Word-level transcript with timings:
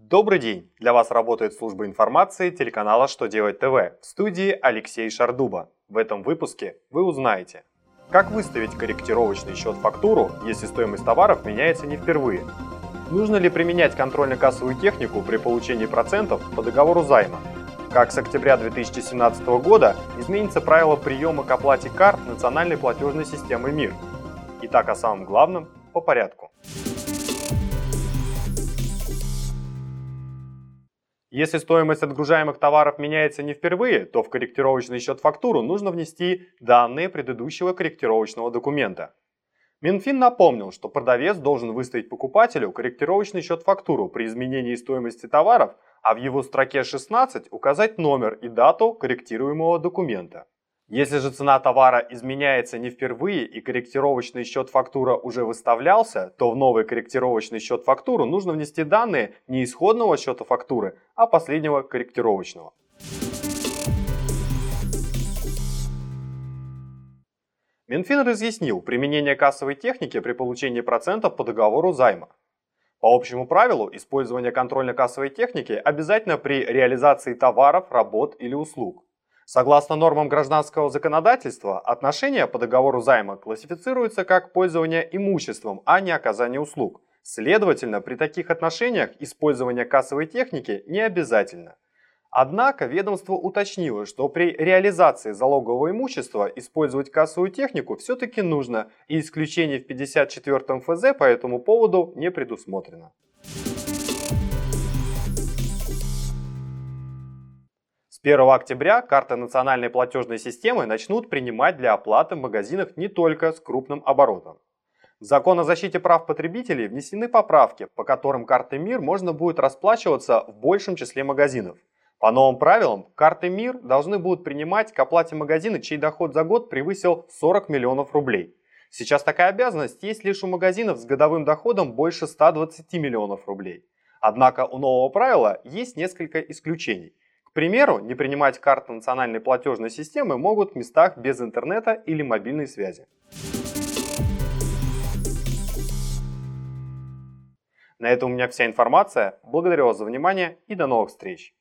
Добрый 0.00 0.38
день! 0.38 0.70
Для 0.78 0.92
вас 0.92 1.10
работает 1.10 1.54
служба 1.54 1.84
информации 1.84 2.50
телеканала 2.50 3.08
«Что 3.08 3.26
делать 3.26 3.58
ТВ» 3.58 4.00
в 4.00 4.06
студии 4.06 4.56
Алексей 4.62 5.10
Шардуба. 5.10 5.70
В 5.88 5.98
этом 5.98 6.22
выпуске 6.22 6.76
вы 6.90 7.02
узнаете, 7.02 7.64
как 8.08 8.30
выставить 8.30 8.70
корректировочный 8.70 9.56
счет-фактуру, 9.56 10.30
если 10.46 10.66
стоимость 10.66 11.04
товаров 11.04 11.44
меняется 11.44 11.86
не 11.86 11.96
впервые, 11.96 12.46
нужно 13.10 13.36
ли 13.36 13.50
применять 13.50 13.96
контрольно-кассовую 13.96 14.76
технику 14.76 15.20
при 15.20 15.36
получении 15.36 15.86
процентов 15.86 16.40
по 16.54 16.62
договору 16.62 17.02
займа, 17.02 17.40
как 17.92 18.12
с 18.12 18.18
октября 18.18 18.56
2017 18.56 19.44
года 19.46 19.96
изменится 20.16 20.60
правило 20.60 20.94
приема 20.94 21.42
к 21.42 21.50
оплате 21.50 21.90
карт 21.90 22.20
национальной 22.26 22.78
платежной 22.78 23.26
системы 23.26 23.72
МИР. 23.72 23.92
Итак, 24.62 24.88
о 24.88 24.94
самом 24.94 25.24
главном 25.24 25.68
по 25.92 26.00
порядку. 26.00 26.47
Если 31.38 31.58
стоимость 31.58 32.02
отгружаемых 32.02 32.58
товаров 32.58 32.98
меняется 32.98 33.44
не 33.44 33.54
впервые, 33.54 34.06
то 34.06 34.24
в 34.24 34.28
корректировочный 34.28 34.98
счет 34.98 35.20
фактуру 35.20 35.62
нужно 35.62 35.92
внести 35.92 36.48
данные 36.58 37.08
предыдущего 37.08 37.72
корректировочного 37.74 38.50
документа. 38.50 39.14
Минфин 39.80 40.18
напомнил, 40.18 40.72
что 40.72 40.88
продавец 40.88 41.36
должен 41.36 41.70
выставить 41.70 42.08
покупателю 42.08 42.72
корректировочный 42.72 43.40
счет 43.40 43.62
фактуру 43.62 44.08
при 44.08 44.24
изменении 44.24 44.74
стоимости 44.74 45.28
товаров, 45.28 45.76
а 46.02 46.14
в 46.14 46.16
его 46.16 46.42
строке 46.42 46.82
16 46.82 47.46
указать 47.52 47.98
номер 47.98 48.34
и 48.34 48.48
дату 48.48 48.92
корректируемого 48.92 49.78
документа. 49.78 50.48
Если 50.90 51.18
же 51.18 51.30
цена 51.30 51.60
товара 51.60 51.98
изменяется 51.98 52.78
не 52.78 52.88
впервые 52.88 53.44
и 53.44 53.60
корректировочный 53.60 54.44
счет 54.44 54.70
фактура 54.70 55.14
уже 55.16 55.44
выставлялся, 55.44 56.32
то 56.38 56.50
в 56.50 56.56
новый 56.56 56.84
корректировочный 56.84 57.60
счет 57.60 57.84
фактуру 57.84 58.24
нужно 58.24 58.54
внести 58.54 58.84
данные 58.84 59.34
не 59.48 59.64
исходного 59.64 60.16
счета 60.16 60.44
фактуры, 60.44 60.98
а 61.14 61.26
последнего 61.26 61.82
корректировочного. 61.82 62.72
Минфин 67.86 68.26
разъяснил 68.26 68.80
применение 68.80 69.36
кассовой 69.36 69.74
техники 69.74 70.20
при 70.20 70.32
получении 70.32 70.80
процентов 70.80 71.36
по 71.36 71.44
договору 71.44 71.92
займа. 71.92 72.30
По 73.00 73.14
общему 73.14 73.46
правилу, 73.46 73.90
использование 73.92 74.52
контрольно-кассовой 74.52 75.28
техники 75.28 75.72
обязательно 75.72 76.38
при 76.38 76.64
реализации 76.64 77.34
товаров, 77.34 77.92
работ 77.92 78.36
или 78.38 78.54
услуг. 78.54 79.04
Согласно 79.50 79.96
нормам 79.96 80.28
гражданского 80.28 80.90
законодательства, 80.90 81.80
отношения 81.80 82.46
по 82.46 82.58
договору 82.58 83.00
займа 83.00 83.38
классифицируются 83.38 84.26
как 84.26 84.52
пользование 84.52 85.08
имуществом, 85.10 85.80
а 85.86 86.02
не 86.02 86.10
оказание 86.10 86.60
услуг. 86.60 87.00
Следовательно, 87.22 88.02
при 88.02 88.16
таких 88.16 88.50
отношениях 88.50 89.08
использование 89.20 89.86
кассовой 89.86 90.26
техники 90.26 90.84
не 90.86 91.00
обязательно. 91.00 91.76
Однако 92.30 92.84
ведомство 92.84 93.32
уточнило, 93.32 94.04
что 94.04 94.28
при 94.28 94.50
реализации 94.52 95.32
залогового 95.32 95.92
имущества 95.92 96.44
использовать 96.54 97.10
кассовую 97.10 97.50
технику 97.50 97.96
все-таки 97.96 98.42
нужно, 98.42 98.90
и 99.08 99.18
исключение 99.18 99.80
в 99.80 99.86
54 99.86 100.80
ФЗ 100.80 101.18
по 101.18 101.24
этому 101.24 101.58
поводу 101.58 102.12
не 102.16 102.30
предусмотрено. 102.30 103.12
С 108.18 108.26
1 108.26 108.40
октября 108.50 109.00
карты 109.00 109.36
национальной 109.36 109.90
платежной 109.90 110.40
системы 110.40 110.86
начнут 110.86 111.30
принимать 111.30 111.76
для 111.76 111.92
оплаты 111.92 112.34
в 112.34 112.40
магазинах 112.40 112.96
не 112.96 113.06
только 113.06 113.52
с 113.52 113.60
крупным 113.60 114.02
оборотом. 114.04 114.58
В 115.20 115.24
закон 115.24 115.60
о 115.60 115.62
защите 115.62 116.00
прав 116.00 116.26
потребителей 116.26 116.88
внесены 116.88 117.28
поправки, 117.28 117.86
по 117.94 118.02
которым 118.02 118.44
картой 118.44 118.80
МИР 118.80 119.00
можно 119.00 119.32
будет 119.32 119.60
расплачиваться 119.60 120.40
в 120.48 120.54
большем 120.58 120.96
числе 120.96 121.22
магазинов. 121.22 121.78
По 122.18 122.32
новым 122.32 122.58
правилам, 122.58 123.06
карты 123.14 123.50
МИР 123.50 123.82
должны 123.84 124.18
будут 124.18 124.42
принимать 124.42 124.92
к 124.92 124.98
оплате 124.98 125.36
магазины, 125.36 125.80
чей 125.80 125.96
доход 125.96 126.34
за 126.34 126.42
год 126.42 126.70
превысил 126.70 127.24
40 127.30 127.68
миллионов 127.68 128.14
рублей. 128.14 128.56
Сейчас 128.90 129.22
такая 129.22 129.50
обязанность 129.50 130.02
есть 130.02 130.24
лишь 130.24 130.42
у 130.42 130.48
магазинов 130.48 130.98
с 130.98 131.04
годовым 131.04 131.44
доходом 131.44 131.92
больше 131.92 132.26
120 132.26 132.92
миллионов 132.94 133.46
рублей. 133.46 133.84
Однако 134.20 134.66
у 134.66 134.78
нового 134.78 135.08
правила 135.08 135.60
есть 135.62 135.96
несколько 135.96 136.40
исключений– 136.40 137.14
к 137.48 137.52
примеру, 137.54 137.98
не 137.98 138.14
принимать 138.14 138.58
карты 138.58 138.92
национальной 138.92 139.40
платежной 139.40 139.90
системы 139.90 140.36
могут 140.36 140.72
в 140.72 140.76
местах 140.76 141.16
без 141.16 141.40
интернета 141.40 141.92
или 141.92 142.22
мобильной 142.22 142.66
связи. 142.66 143.06
На 147.98 148.10
этом 148.10 148.30
у 148.30 148.34
меня 148.34 148.46
вся 148.48 148.66
информация. 148.66 149.40
Благодарю 149.42 149.86
вас 149.86 149.98
за 149.98 150.04
внимание 150.04 150.58
и 150.68 150.74
до 150.74 150.86
новых 150.86 151.08
встреч! 151.08 151.57